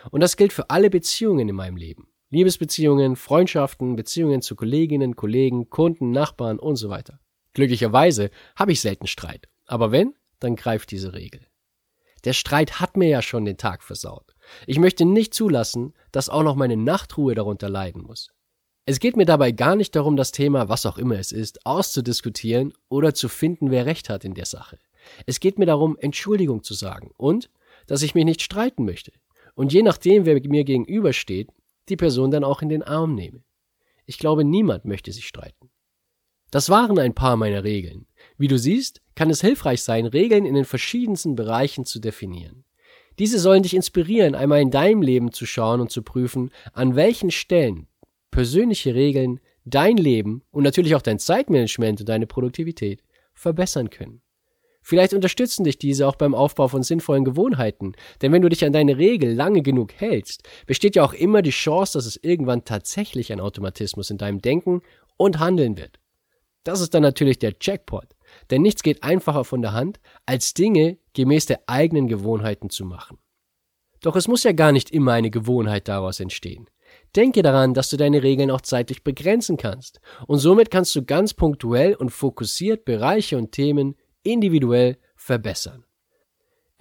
Und 0.09 0.21
das 0.21 0.37
gilt 0.37 0.51
für 0.51 0.69
alle 0.71 0.89
Beziehungen 0.89 1.47
in 1.47 1.55
meinem 1.55 1.77
Leben. 1.77 2.07
Liebesbeziehungen, 2.31 3.15
Freundschaften, 3.15 3.95
Beziehungen 3.95 4.41
zu 4.41 4.55
Kolleginnen, 4.55 5.15
Kollegen, 5.15 5.69
Kunden, 5.69 6.11
Nachbarn 6.11 6.59
und 6.59 6.77
so 6.77 6.89
weiter. 6.89 7.19
Glücklicherweise 7.53 8.31
habe 8.55 8.71
ich 8.71 8.81
selten 8.81 9.07
Streit. 9.07 9.47
Aber 9.65 9.91
wenn, 9.91 10.15
dann 10.39 10.55
greift 10.55 10.89
diese 10.91 11.13
Regel. 11.13 11.41
Der 12.25 12.33
Streit 12.33 12.79
hat 12.79 12.97
mir 12.97 13.07
ja 13.07 13.21
schon 13.21 13.45
den 13.45 13.57
Tag 13.57 13.83
versaut. 13.83 14.35
Ich 14.65 14.79
möchte 14.79 15.05
nicht 15.05 15.33
zulassen, 15.33 15.93
dass 16.11 16.29
auch 16.29 16.43
noch 16.43 16.55
meine 16.55 16.77
Nachtruhe 16.77 17.35
darunter 17.35 17.69
leiden 17.69 18.01
muss. 18.01 18.31
Es 18.85 18.99
geht 18.99 19.15
mir 19.15 19.25
dabei 19.25 19.51
gar 19.51 19.75
nicht 19.75 19.95
darum, 19.95 20.15
das 20.15 20.31
Thema, 20.31 20.69
was 20.69 20.87
auch 20.87 20.97
immer 20.97 21.19
es 21.19 21.31
ist, 21.31 21.65
auszudiskutieren 21.65 22.73
oder 22.89 23.13
zu 23.13 23.29
finden, 23.29 23.69
wer 23.69 23.85
recht 23.85 24.09
hat 24.09 24.25
in 24.25 24.33
der 24.33 24.45
Sache. 24.45 24.79
Es 25.25 25.39
geht 25.39 25.59
mir 25.59 25.65
darum, 25.65 25.97
Entschuldigung 25.99 26.63
zu 26.63 26.73
sagen 26.73 27.11
und, 27.17 27.49
dass 27.87 28.01
ich 28.01 28.15
mich 28.15 28.25
nicht 28.25 28.41
streiten 28.41 28.85
möchte. 28.85 29.11
Und 29.55 29.73
je 29.73 29.83
nachdem, 29.83 30.25
wer 30.25 30.39
mir 30.41 30.63
gegenübersteht, 30.63 31.49
die 31.89 31.97
Person 31.97 32.31
dann 32.31 32.43
auch 32.43 32.61
in 32.61 32.69
den 32.69 32.83
Arm 32.83 33.15
nehme. 33.15 33.43
Ich 34.05 34.17
glaube, 34.17 34.43
niemand 34.43 34.85
möchte 34.85 35.11
sich 35.11 35.27
streiten. 35.27 35.69
Das 36.51 36.69
waren 36.69 36.97
ein 36.97 37.13
paar 37.13 37.35
meiner 37.35 37.63
Regeln. 37.63 38.07
Wie 38.37 38.47
du 38.47 38.57
siehst, 38.57 39.01
kann 39.15 39.29
es 39.29 39.41
hilfreich 39.41 39.83
sein, 39.83 40.05
Regeln 40.05 40.45
in 40.45 40.55
den 40.55 40.65
verschiedensten 40.65 41.35
Bereichen 41.35 41.85
zu 41.85 41.99
definieren. 41.99 42.63
Diese 43.19 43.37
sollen 43.37 43.63
dich 43.63 43.75
inspirieren, 43.75 44.33
einmal 44.33 44.61
in 44.61 44.71
deinem 44.71 45.01
Leben 45.01 45.31
zu 45.31 45.45
schauen 45.45 45.81
und 45.81 45.91
zu 45.91 46.01
prüfen, 46.01 46.51
an 46.73 46.95
welchen 46.95 47.31
Stellen 47.31 47.87
persönliche 48.31 48.95
Regeln 48.95 49.41
dein 49.65 49.97
Leben 49.97 50.41
und 50.51 50.63
natürlich 50.63 50.95
auch 50.95 51.01
dein 51.01 51.19
Zeitmanagement 51.19 51.99
und 51.99 52.09
deine 52.09 52.27
Produktivität 52.27 53.03
verbessern 53.33 53.89
können. 53.89 54.21
Vielleicht 54.89 55.13
unterstützen 55.13 55.65
dich 55.65 55.77
diese 55.77 56.07
auch 56.07 56.15
beim 56.15 56.33
Aufbau 56.33 56.67
von 56.67 56.81
sinnvollen 56.81 57.23
Gewohnheiten, 57.23 57.93
denn 58.23 58.31
wenn 58.31 58.41
du 58.41 58.49
dich 58.49 58.65
an 58.65 58.73
deine 58.73 58.97
Regel 58.97 59.31
lange 59.35 59.61
genug 59.61 59.93
hältst, 59.93 60.49
besteht 60.65 60.95
ja 60.95 61.03
auch 61.03 61.13
immer 61.13 61.43
die 61.43 61.51
Chance, 61.51 61.93
dass 61.93 62.07
es 62.07 62.19
irgendwann 62.23 62.65
tatsächlich 62.65 63.31
ein 63.31 63.39
Automatismus 63.39 64.09
in 64.09 64.17
deinem 64.17 64.41
Denken 64.41 64.81
und 65.15 65.37
Handeln 65.37 65.77
wird. 65.77 65.99
Das 66.63 66.81
ist 66.81 66.95
dann 66.95 67.03
natürlich 67.03 67.37
der 67.37 67.53
Jackpot, 67.61 68.07
denn 68.49 68.63
nichts 68.63 68.81
geht 68.81 69.03
einfacher 69.03 69.43
von 69.43 69.61
der 69.61 69.73
Hand, 69.73 69.99
als 70.25 70.55
Dinge 70.55 70.97
gemäß 71.13 71.45
der 71.45 71.59
eigenen 71.67 72.07
Gewohnheiten 72.07 72.71
zu 72.71 72.83
machen. 72.83 73.19
Doch 74.01 74.15
es 74.15 74.27
muss 74.27 74.43
ja 74.43 74.53
gar 74.53 74.71
nicht 74.71 74.89
immer 74.89 75.11
eine 75.13 75.29
Gewohnheit 75.29 75.87
daraus 75.87 76.19
entstehen. 76.19 76.67
Denke 77.15 77.43
daran, 77.43 77.75
dass 77.75 77.91
du 77.91 77.97
deine 77.97 78.23
Regeln 78.23 78.49
auch 78.49 78.61
zeitlich 78.61 79.03
begrenzen 79.03 79.55
kannst, 79.55 80.01
und 80.25 80.39
somit 80.39 80.71
kannst 80.71 80.95
du 80.95 81.05
ganz 81.05 81.35
punktuell 81.35 81.93
und 81.93 82.09
fokussiert 82.09 82.85
Bereiche 82.85 83.37
und 83.37 83.51
Themen 83.51 83.93
individuell 84.31 84.97
verbessern. 85.15 85.85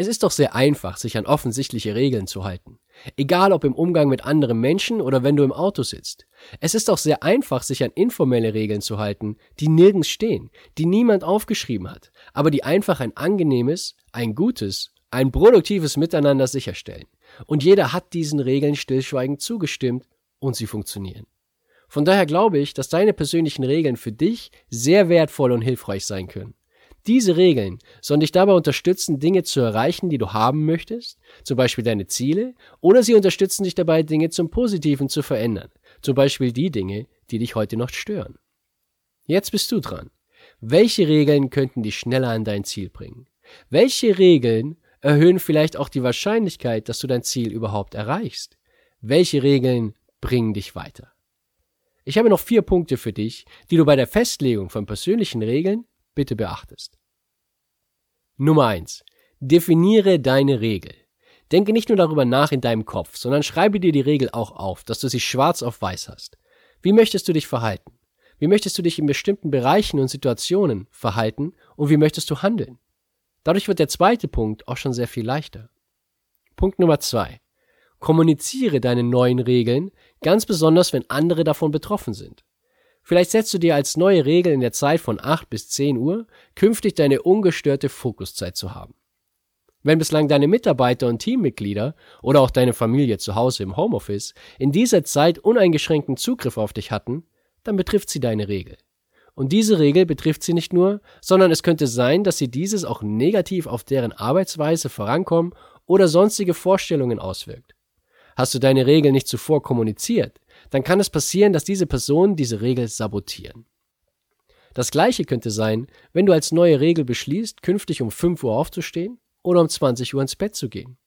Es 0.01 0.07
ist 0.07 0.23
doch 0.23 0.31
sehr 0.31 0.55
einfach, 0.55 0.97
sich 0.97 1.17
an 1.19 1.27
offensichtliche 1.27 1.97
Regeln 1.97 2.29
zu 2.29 2.45
halten. 2.45 2.79
Egal 3.17 3.53
ob 3.53 3.65
im 3.65 3.75
Umgang 3.75 4.09
mit 4.09 4.25
anderen 4.25 4.61
Menschen 4.61 5.01
oder 5.01 5.25
wenn 5.25 5.35
du 5.35 5.43
im 5.43 5.53
Auto 5.53 5.83
sitzt. 5.83 6.27
Es 6.61 6.77
ist 6.77 6.89
auch 6.89 6.99
sehr 6.99 7.25
einfach, 7.25 7.65
sich 7.65 7.83
an 7.83 7.91
informelle 7.95 8.55
Regeln 8.55 8.81
zu 8.81 8.99
halten, 8.99 9.39
die 9.59 9.69
nirgends 9.69 10.09
stehen, 10.09 10.51
die 10.79 10.87
niemand 10.87 11.25
aufgeschrieben 11.25 11.91
hat, 11.91 12.13
aber 12.33 12.53
die 12.53 12.63
einfach 12.63 13.01
ein 13.01 13.17
angenehmes, 13.17 13.97
ein 14.13 14.37
gutes, 14.37 14.93
ein 15.11 15.33
produktives 15.33 15.97
Miteinander 15.97 16.47
sicherstellen. 16.47 17.07
Und 17.47 17.65
jeder 17.65 17.93
hat 17.93 18.13
diesen 18.13 18.39
Regeln 18.39 18.77
stillschweigend 18.77 19.41
zugestimmt 19.41 20.07
und 20.39 20.55
sie 20.55 20.67
funktionieren. 20.67 21.27
Von 21.89 22.05
daher 22.05 22.27
glaube 22.27 22.59
ich, 22.59 22.73
dass 22.73 22.89
deine 22.89 23.15
persönlichen 23.15 23.65
Regeln 23.65 23.97
für 23.97 24.13
dich 24.13 24.53
sehr 24.69 25.09
wertvoll 25.09 25.51
und 25.51 25.63
hilfreich 25.63 26.07
sein 26.07 26.29
können. 26.29 26.55
Diese 27.09 27.39
Regeln 27.39 27.79
sollen 28.03 28.21
dich 28.21 28.33
dabei 28.33 28.53
unterstützen, 28.53 29.19
Dinge 29.19 29.43
zu 29.43 29.61
erreichen, 29.61 30.11
die 30.11 30.19
du 30.19 30.35
haben 30.35 30.67
möchtest, 30.67 31.19
zum 31.43 31.57
Beispiel 31.57 31.83
deine 31.83 32.07
Ziele, 32.07 32.55
oder 32.83 33.03
sie 33.03 33.15
unterstützen 33.15 33.65
dich 33.65 33.75
dabei, 33.75 34.03
Dinge 34.03 34.29
zum 34.29 34.51
Positiven 34.51 35.09
zu 35.09 35.23
verändern, 35.23 35.71
zum 36.03 36.15
Beispiel 36.15 36.53
die 36.53 36.71
Dinge, 36.71 37.07
die 37.31 37.39
dich 37.39 37.55
heute 37.55 37.79
noch 37.79 37.89
stören. 37.89 38.37
Jetzt 39.25 39.53
bist 39.53 39.73
du 39.73 39.81
dran. 39.81 40.11
Welche 40.61 41.09
Regeln 41.09 41.49
könnten 41.49 41.83
dich 41.83 41.99
schneller 41.99 42.29
an 42.29 42.45
dein 42.45 42.65
Ziel 42.65 42.91
bringen? 42.91 43.27
Welche 43.71 44.19
Regeln 44.19 44.77
erhöhen 45.01 45.39
vielleicht 45.39 45.79
auch 45.79 45.89
die 45.89 46.03
Wahrscheinlichkeit, 46.03 46.91
dass 46.91 46.99
du 46.99 47.07
dein 47.07 47.23
Ziel 47.23 47.51
überhaupt 47.53 47.95
erreichst? 47.95 48.59
Welche 49.01 49.43
Regeln 49.43 49.95
bringen 50.21 50.53
dich 50.53 50.75
weiter? 50.75 51.11
Ich 52.05 52.19
habe 52.19 52.29
noch 52.29 52.41
vier 52.41 52.61
Punkte 52.61 52.99
für 52.99 53.15
dich, 53.15 53.47
die 53.71 53.79
du 53.79 53.87
bei 53.87 53.97
der 53.97 54.07
Festlegung 54.07 54.69
von 54.69 54.85
persönlichen 54.85 55.41
Regeln 55.41 55.87
bitte 56.15 56.37
beachtest. 56.37 56.98
Nummer 58.41 58.67
eins: 58.67 59.05
Definiere 59.41 60.21
deine 60.21 60.61
Regel. 60.61 60.95
Denke 61.51 61.73
nicht 61.73 61.89
nur 61.89 61.97
darüber 61.97 62.25
nach 62.25 62.53
in 62.53 62.61
deinem 62.61 62.85
Kopf, 62.85 63.17
sondern 63.17 63.43
schreibe 63.43 63.81
dir 63.81 63.91
die 63.91 64.01
Regel 64.01 64.31
auch 64.31 64.53
auf, 64.53 64.85
dass 64.85 65.01
du 65.01 65.09
sie 65.09 65.19
schwarz 65.19 65.61
auf 65.65 65.83
weiß 65.83 66.09
hast. 66.09 66.39
Wie 66.81 66.93
möchtest 66.93 67.27
du 67.27 67.33
dich 67.33 67.49
verhalten? 67.49 67.99
Wie 68.39 68.47
möchtest 68.47 68.79
du 68.79 68.83
dich 68.83 69.01
in 69.01 69.07
bestimmten 69.07 69.51
Bereichen 69.51 69.99
und 69.99 70.07
Situationen 70.07 70.87
verhalten 70.93 71.55
und 71.75 71.91
wie 71.91 71.97
möchtest 71.97 72.31
du 72.31 72.41
handeln? 72.41 72.79
Dadurch 73.43 73.67
wird 73.67 73.81
der 73.81 73.89
zweite 73.89 74.29
Punkt 74.29 74.69
auch 74.69 74.77
schon 74.77 74.93
sehr 74.93 75.09
viel 75.09 75.27
leichter. 75.27 75.71
Punkt 76.55 76.79
Nummer 76.79 77.01
zwei. 77.01 77.41
Kommuniziere 77.99 78.81
deine 78.81 79.03
neuen 79.03 79.41
Regeln, 79.41 79.91
ganz 80.23 80.47
besonders 80.47 80.93
wenn 80.93 81.11
andere 81.11 81.43
davon 81.43 81.73
betroffen 81.73 82.15
sind. 82.15 82.45
Vielleicht 83.09 83.31
setzt 83.31 83.55
du 83.55 83.59
dir 83.59 83.75
als 83.75 83.97
neue 83.97 84.27
Regel 84.27 84.53
in 84.53 84.61
der 84.61 84.73
Zeit 84.73 85.01
von 85.01 85.19
8 85.19 85.49
bis 85.49 85.71
10 85.71 85.97
Uhr, 85.97 86.27
künftig 86.55 86.95
deine 86.95 87.23
ungestörte 87.23 87.89
Fokuszeit 87.89 88.55
zu 88.55 88.75
haben. 88.75 88.93
Wenn 89.83 89.99
bislang 89.99 90.29
deine 90.29 90.47
Mitarbeiter 90.47 91.07
und 91.07 91.19
Teammitglieder 91.19 91.95
oder 92.21 92.43
auch 92.43 92.51
deine 92.51 92.75
Familie 92.75 93.17
zu 93.17 93.35
Hause 93.35 93.63
im 93.63 93.79
Homeoffice 93.79 94.35
in 94.59 94.73
dieser 94.73 95.05
Zeit 95.05 95.39
uneingeschränkten 95.39 96.19
Zugriff 96.19 96.59
auf 96.59 96.75
dich 96.75 96.91
hatten, 96.91 97.25
dann 97.65 97.77
betrifft 97.77 98.11
sie 98.11 98.21
deine 98.21 98.47
Regel. 98.49 98.77
Und 99.35 99.53
diese 99.53 99.79
Regel 99.79 100.05
betrifft 100.05 100.43
sie 100.43 100.53
nicht 100.53 100.75
nur, 100.75 101.01
sondern 101.23 101.51
es 101.51 101.63
könnte 101.63 101.87
sein, 101.87 102.25
dass 102.25 102.37
sie 102.37 102.51
dieses 102.51 102.85
auch 102.85 103.01
negativ 103.01 103.67
auf 103.67 103.85
deren 103.85 104.13
Arbeitsweise, 104.13 104.91
Vorankommen 104.91 105.55
oder 105.87 106.09
sonstige 106.09 106.53
Vorstellungen 106.53 107.21
auswirkt. 107.21 107.75
Hast 108.37 108.55
du 108.55 108.59
deine 108.59 108.87
Regel 108.87 109.13
nicht 109.13 109.27
zuvor 109.29 109.63
kommuniziert, 109.63 110.39
dann 110.71 110.85
kann 110.85 111.01
es 111.01 111.11
passieren, 111.11 111.53
dass 111.53 111.65
diese 111.65 111.87
Personen 111.87 112.37
diese 112.37 112.61
Regel 112.61 112.89
sabotieren. 112.89 113.67
Das 114.75 114.91
gleiche 114.91 115.25
könnte 115.25 115.51
sein, 115.51 115.89
wenn 116.13 116.27
du 116.27 116.33
als 116.33 116.53
neue 116.53 116.81
Regel 116.81 117.05
beschließt, 117.05 117.63
künftig 117.63 118.03
um 118.03 118.11
5 118.11 118.45
Uhr 118.45 118.57
aufzustehen 118.57 119.19
oder 119.43 119.61
um 119.61 119.69
20 119.69 120.15
Uhr 120.15 120.23
ins 120.23 120.37
Bett 120.37 120.55
zu 120.55 120.69
gehen. 120.69 120.99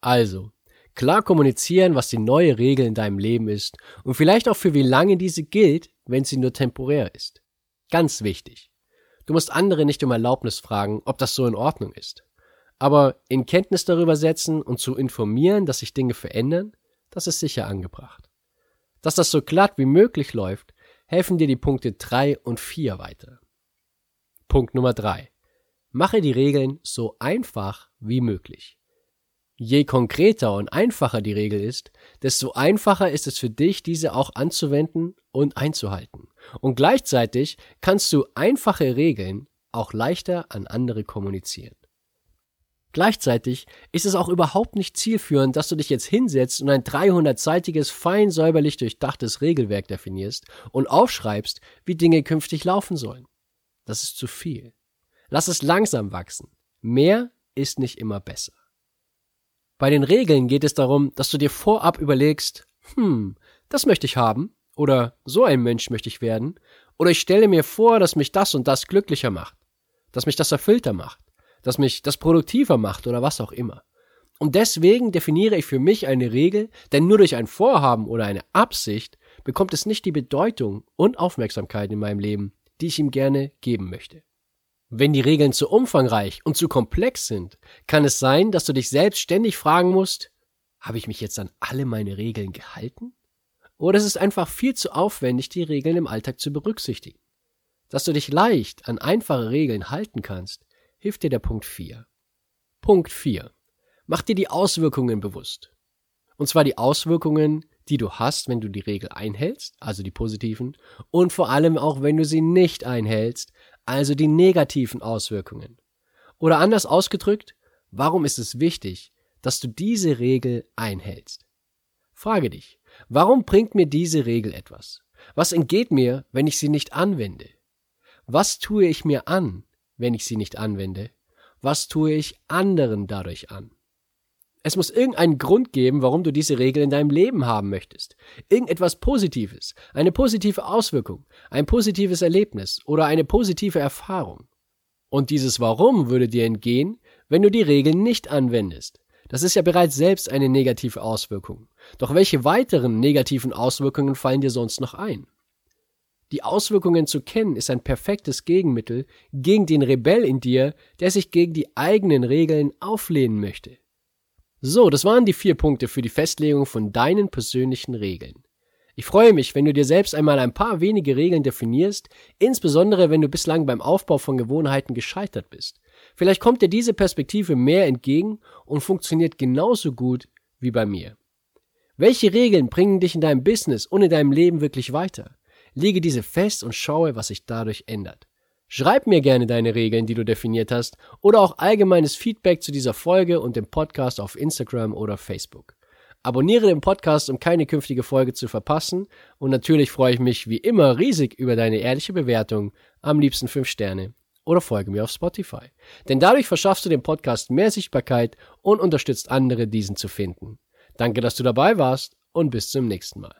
Also, 0.00 0.50
klar 0.94 1.22
kommunizieren, 1.22 1.94
was 1.94 2.08
die 2.08 2.18
neue 2.18 2.58
Regel 2.58 2.86
in 2.86 2.94
deinem 2.94 3.18
Leben 3.18 3.48
ist 3.48 3.76
und 4.02 4.14
vielleicht 4.14 4.48
auch 4.48 4.56
für 4.56 4.74
wie 4.74 4.82
lange 4.82 5.16
diese 5.16 5.42
gilt, 5.42 5.90
wenn 6.06 6.24
sie 6.24 6.38
nur 6.38 6.52
temporär 6.52 7.14
ist. 7.14 7.42
Ganz 7.90 8.22
wichtig. 8.22 8.70
Du 9.26 9.34
musst 9.34 9.52
andere 9.52 9.84
nicht 9.84 10.02
um 10.02 10.10
Erlaubnis 10.10 10.58
fragen, 10.58 11.02
ob 11.04 11.18
das 11.18 11.34
so 11.34 11.46
in 11.46 11.54
Ordnung 11.54 11.92
ist. 11.92 12.24
Aber 12.78 13.20
in 13.28 13.46
Kenntnis 13.46 13.84
darüber 13.84 14.16
setzen 14.16 14.62
und 14.62 14.80
zu 14.80 14.96
informieren, 14.96 15.66
dass 15.66 15.80
sich 15.80 15.92
Dinge 15.92 16.14
verändern, 16.14 16.72
das 17.10 17.26
ist 17.26 17.40
sicher 17.40 17.66
angebracht. 17.66 18.29
Dass 19.02 19.14
das 19.14 19.30
so 19.30 19.42
glatt 19.42 19.74
wie 19.76 19.86
möglich 19.86 20.34
läuft, 20.34 20.74
helfen 21.06 21.38
dir 21.38 21.46
die 21.46 21.56
Punkte 21.56 21.92
3 21.92 22.38
und 22.38 22.60
4 22.60 22.98
weiter. 22.98 23.40
Punkt 24.48 24.74
Nummer 24.74 24.94
3. 24.94 25.30
Mache 25.92 26.20
die 26.20 26.32
Regeln 26.32 26.78
so 26.82 27.16
einfach 27.18 27.90
wie 27.98 28.20
möglich. 28.20 28.78
Je 29.56 29.84
konkreter 29.84 30.54
und 30.54 30.72
einfacher 30.72 31.20
die 31.20 31.32
Regel 31.32 31.60
ist, 31.60 31.92
desto 32.22 32.52
einfacher 32.52 33.10
ist 33.10 33.26
es 33.26 33.38
für 33.38 33.50
dich, 33.50 33.82
diese 33.82 34.14
auch 34.14 34.30
anzuwenden 34.34 35.16
und 35.32 35.56
einzuhalten. 35.56 36.28
Und 36.60 36.76
gleichzeitig 36.76 37.58
kannst 37.82 38.10
du 38.12 38.24
einfache 38.34 38.96
Regeln 38.96 39.48
auch 39.72 39.92
leichter 39.92 40.46
an 40.48 40.66
andere 40.66 41.04
kommunizieren. 41.04 41.76
Gleichzeitig 42.92 43.66
ist 43.92 44.04
es 44.04 44.16
auch 44.16 44.28
überhaupt 44.28 44.74
nicht 44.74 44.96
zielführend, 44.96 45.54
dass 45.54 45.68
du 45.68 45.76
dich 45.76 45.90
jetzt 45.90 46.06
hinsetzt 46.06 46.60
und 46.60 46.70
ein 46.70 46.82
300-seitiges, 46.82 47.90
fein 47.90 48.30
säuberlich 48.30 48.76
durchdachtes 48.78 49.40
Regelwerk 49.40 49.86
definierst 49.86 50.46
und 50.72 50.88
aufschreibst, 50.88 51.60
wie 51.84 51.94
Dinge 51.94 52.22
künftig 52.24 52.64
laufen 52.64 52.96
sollen. 52.96 53.26
Das 53.84 54.02
ist 54.02 54.18
zu 54.18 54.26
viel. 54.26 54.72
Lass 55.28 55.46
es 55.46 55.62
langsam 55.62 56.10
wachsen. 56.10 56.48
Mehr 56.80 57.30
ist 57.54 57.78
nicht 57.78 57.98
immer 57.98 58.18
besser. 58.18 58.52
Bei 59.78 59.88
den 59.88 60.02
Regeln 60.02 60.48
geht 60.48 60.64
es 60.64 60.74
darum, 60.74 61.12
dass 61.14 61.30
du 61.30 61.38
dir 61.38 61.50
vorab 61.50 61.98
überlegst, 61.98 62.66
hm, 62.94 63.36
das 63.68 63.86
möchte 63.86 64.06
ich 64.06 64.16
haben, 64.16 64.56
oder 64.74 65.16
so 65.24 65.44
ein 65.44 65.62
Mensch 65.62 65.90
möchte 65.90 66.08
ich 66.08 66.20
werden, 66.20 66.58
oder 66.98 67.12
ich 67.12 67.20
stelle 67.20 67.46
mir 67.46 67.62
vor, 67.62 68.00
dass 68.00 68.16
mich 68.16 68.32
das 68.32 68.54
und 68.54 68.66
das 68.66 68.88
glücklicher 68.88 69.30
macht, 69.30 69.56
dass 70.10 70.26
mich 70.26 70.36
das 70.36 70.52
erfüllter 70.52 70.92
macht 70.92 71.20
das 71.62 71.78
mich 71.78 72.02
das 72.02 72.16
produktiver 72.16 72.78
macht 72.78 73.06
oder 73.06 73.22
was 73.22 73.40
auch 73.40 73.52
immer. 73.52 73.82
Und 74.38 74.54
deswegen 74.54 75.12
definiere 75.12 75.56
ich 75.56 75.66
für 75.66 75.78
mich 75.78 76.06
eine 76.06 76.32
Regel, 76.32 76.70
denn 76.92 77.06
nur 77.06 77.18
durch 77.18 77.36
ein 77.36 77.46
Vorhaben 77.46 78.06
oder 78.06 78.24
eine 78.24 78.40
Absicht 78.54 79.18
bekommt 79.44 79.74
es 79.74 79.84
nicht 79.84 80.04
die 80.06 80.12
Bedeutung 80.12 80.84
und 80.96 81.18
Aufmerksamkeit 81.18 81.92
in 81.92 81.98
meinem 81.98 82.18
Leben, 82.18 82.54
die 82.80 82.86
ich 82.86 82.98
ihm 82.98 83.10
gerne 83.10 83.52
geben 83.60 83.90
möchte. 83.90 84.22
Wenn 84.88 85.12
die 85.12 85.20
Regeln 85.20 85.52
zu 85.52 85.68
umfangreich 85.68 86.40
und 86.44 86.56
zu 86.56 86.68
komplex 86.68 87.26
sind, 87.26 87.58
kann 87.86 88.04
es 88.04 88.18
sein, 88.18 88.50
dass 88.50 88.64
du 88.64 88.72
dich 88.72 88.88
selbst 88.88 89.20
ständig 89.20 89.56
fragen 89.56 89.90
musst, 89.90 90.32
habe 90.80 90.98
ich 90.98 91.06
mich 91.06 91.20
jetzt 91.20 91.38
an 91.38 91.50
alle 91.60 91.84
meine 91.84 92.16
Regeln 92.16 92.52
gehalten? 92.52 93.14
Oder 93.76 93.98
es 93.98 94.04
ist 94.04 94.18
einfach 94.18 94.48
viel 94.48 94.74
zu 94.74 94.92
aufwendig, 94.92 95.48
die 95.48 95.62
Regeln 95.62 95.96
im 95.96 96.06
Alltag 96.06 96.40
zu 96.40 96.52
berücksichtigen. 96.52 97.18
Dass 97.88 98.04
du 98.04 98.12
dich 98.12 98.28
leicht 98.28 98.88
an 98.88 98.98
einfache 98.98 99.50
Regeln 99.50 99.90
halten 99.90 100.22
kannst, 100.22 100.64
hilft 101.00 101.22
dir 101.22 101.30
der 101.30 101.38
Punkt 101.38 101.64
4. 101.64 102.06
Punkt 102.82 103.10
4. 103.10 103.50
Mach 104.06 104.22
dir 104.22 104.34
die 104.34 104.48
Auswirkungen 104.48 105.20
bewusst. 105.20 105.72
Und 106.36 106.46
zwar 106.46 106.62
die 106.62 106.78
Auswirkungen, 106.78 107.64
die 107.88 107.96
du 107.96 108.10
hast, 108.10 108.48
wenn 108.48 108.60
du 108.60 108.68
die 108.68 108.80
Regel 108.80 109.08
einhältst, 109.08 109.76
also 109.80 110.02
die 110.02 110.10
positiven, 110.10 110.76
und 111.10 111.32
vor 111.32 111.48
allem 111.48 111.78
auch, 111.78 112.02
wenn 112.02 112.18
du 112.18 112.24
sie 112.24 112.42
nicht 112.42 112.84
einhältst, 112.84 113.52
also 113.86 114.14
die 114.14 114.28
negativen 114.28 115.00
Auswirkungen. 115.00 115.78
Oder 116.38 116.58
anders 116.58 116.86
ausgedrückt, 116.86 117.56
warum 117.90 118.24
ist 118.24 118.38
es 118.38 118.60
wichtig, 118.60 119.12
dass 119.40 119.58
du 119.58 119.68
diese 119.68 120.18
Regel 120.18 120.68
einhältst? 120.76 121.46
Frage 122.12 122.50
dich, 122.50 122.78
warum 123.08 123.44
bringt 123.44 123.74
mir 123.74 123.86
diese 123.86 124.26
Regel 124.26 124.52
etwas? 124.52 125.00
Was 125.34 125.52
entgeht 125.52 125.90
mir, 125.90 126.26
wenn 126.30 126.46
ich 126.46 126.58
sie 126.58 126.68
nicht 126.68 126.92
anwende? 126.92 127.48
Was 128.26 128.58
tue 128.58 128.86
ich 128.86 129.04
mir 129.04 129.28
an, 129.28 129.64
wenn 130.00 130.14
ich 130.14 130.24
sie 130.24 130.36
nicht 130.36 130.58
anwende? 130.58 131.10
Was 131.60 131.88
tue 131.88 132.12
ich 132.12 132.40
anderen 132.48 133.06
dadurch 133.06 133.50
an? 133.50 133.70
Es 134.62 134.76
muss 134.76 134.90
irgendeinen 134.90 135.38
Grund 135.38 135.72
geben, 135.72 136.02
warum 136.02 136.22
du 136.22 136.32
diese 136.32 136.58
Regel 136.58 136.82
in 136.82 136.90
deinem 136.90 137.10
Leben 137.10 137.46
haben 137.46 137.70
möchtest. 137.70 138.16
Irgendetwas 138.50 138.96
Positives, 138.96 139.74
eine 139.94 140.12
positive 140.12 140.66
Auswirkung, 140.66 141.24
ein 141.50 141.64
positives 141.64 142.20
Erlebnis 142.20 142.80
oder 142.84 143.06
eine 143.06 143.24
positive 143.24 143.78
Erfahrung. 143.78 144.48
Und 145.08 145.30
dieses 145.30 145.60
Warum 145.60 146.10
würde 146.10 146.28
dir 146.28 146.44
entgehen, 146.44 147.00
wenn 147.28 147.42
du 147.42 147.50
die 147.50 147.62
Regel 147.62 147.94
nicht 147.94 148.30
anwendest. 148.30 149.00
Das 149.28 149.42
ist 149.42 149.54
ja 149.54 149.62
bereits 149.62 149.96
selbst 149.96 150.30
eine 150.30 150.48
negative 150.48 151.02
Auswirkung. 151.02 151.68
Doch 151.98 152.14
welche 152.14 152.44
weiteren 152.44 153.00
negativen 153.00 153.52
Auswirkungen 153.52 154.14
fallen 154.14 154.40
dir 154.40 154.50
sonst 154.50 154.80
noch 154.80 154.94
ein? 154.94 155.26
Die 156.32 156.44
Auswirkungen 156.44 157.06
zu 157.06 157.22
kennen 157.22 157.56
ist 157.56 157.70
ein 157.70 157.82
perfektes 157.82 158.44
Gegenmittel 158.44 159.06
gegen 159.32 159.66
den 159.66 159.82
Rebell 159.82 160.24
in 160.24 160.40
dir, 160.40 160.74
der 161.00 161.10
sich 161.10 161.30
gegen 161.30 161.52
die 161.52 161.76
eigenen 161.76 162.22
Regeln 162.22 162.72
auflehnen 162.78 163.40
möchte. 163.40 163.78
So, 164.60 164.90
das 164.90 165.04
waren 165.04 165.24
die 165.24 165.32
vier 165.32 165.54
Punkte 165.54 165.88
für 165.88 166.02
die 166.02 166.08
Festlegung 166.08 166.66
von 166.66 166.92
deinen 166.92 167.30
persönlichen 167.30 167.94
Regeln. 167.94 168.44
Ich 168.94 169.06
freue 169.06 169.32
mich, 169.32 169.54
wenn 169.54 169.64
du 169.64 169.72
dir 169.72 169.86
selbst 169.86 170.14
einmal 170.14 170.38
ein 170.38 170.52
paar 170.52 170.80
wenige 170.80 171.16
Regeln 171.16 171.42
definierst, 171.42 172.10
insbesondere 172.38 173.08
wenn 173.08 173.22
du 173.22 173.28
bislang 173.28 173.64
beim 173.64 173.80
Aufbau 173.80 174.18
von 174.18 174.36
Gewohnheiten 174.36 174.94
gescheitert 174.94 175.48
bist. 175.48 175.80
Vielleicht 176.14 176.40
kommt 176.40 176.60
dir 176.60 176.68
diese 176.68 176.92
Perspektive 176.92 177.56
mehr 177.56 177.86
entgegen 177.86 178.40
und 178.66 178.82
funktioniert 178.82 179.38
genauso 179.38 179.92
gut 179.92 180.28
wie 180.58 180.70
bei 180.70 180.84
mir. 180.84 181.16
Welche 181.96 182.32
Regeln 182.34 182.68
bringen 182.68 183.00
dich 183.00 183.14
in 183.14 183.20
deinem 183.20 183.42
Business 183.42 183.86
und 183.86 184.02
in 184.02 184.10
deinem 184.10 184.32
Leben 184.32 184.60
wirklich 184.60 184.92
weiter? 184.92 185.36
Lege 185.74 186.00
diese 186.00 186.22
fest 186.22 186.62
und 186.62 186.74
schaue, 186.74 187.16
was 187.16 187.28
sich 187.28 187.46
dadurch 187.46 187.84
ändert. 187.86 188.26
Schreib 188.68 189.06
mir 189.06 189.20
gerne 189.20 189.46
deine 189.46 189.74
Regeln, 189.74 190.06
die 190.06 190.14
du 190.14 190.24
definiert 190.24 190.70
hast, 190.70 190.96
oder 191.20 191.40
auch 191.40 191.58
allgemeines 191.58 192.14
Feedback 192.14 192.62
zu 192.62 192.70
dieser 192.70 192.94
Folge 192.94 193.40
und 193.40 193.56
dem 193.56 193.66
Podcast 193.66 194.20
auf 194.20 194.38
Instagram 194.38 194.94
oder 194.94 195.16
Facebook. 195.16 195.74
Abonniere 196.22 196.66
den 196.66 196.82
Podcast, 196.82 197.30
um 197.30 197.40
keine 197.40 197.64
künftige 197.64 198.02
Folge 198.02 198.34
zu 198.34 198.46
verpassen. 198.46 199.06
Und 199.38 199.50
natürlich 199.50 199.90
freue 199.90 200.12
ich 200.14 200.20
mich 200.20 200.48
wie 200.48 200.58
immer 200.58 200.98
riesig 200.98 201.34
über 201.38 201.56
deine 201.56 201.78
ehrliche 201.78 202.12
Bewertung, 202.12 202.72
am 203.00 203.20
liebsten 203.20 203.48
5 203.48 203.66
Sterne, 203.66 204.12
oder 204.44 204.60
folge 204.60 204.90
mir 204.90 205.04
auf 205.04 205.10
Spotify. 205.10 205.70
Denn 206.08 206.20
dadurch 206.20 206.46
verschaffst 206.46 206.84
du 206.84 206.90
dem 206.90 207.02
Podcast 207.02 207.50
mehr 207.50 207.70
Sichtbarkeit 207.70 208.36
und 208.60 208.80
unterstützt 208.80 209.30
andere, 209.30 209.66
diesen 209.66 209.96
zu 209.96 210.08
finden. 210.08 210.58
Danke, 210.96 211.22
dass 211.22 211.36
du 211.36 211.42
dabei 211.42 211.78
warst 211.78 212.16
und 212.32 212.50
bis 212.50 212.70
zum 212.70 212.86
nächsten 212.86 213.20
Mal. 213.20 213.39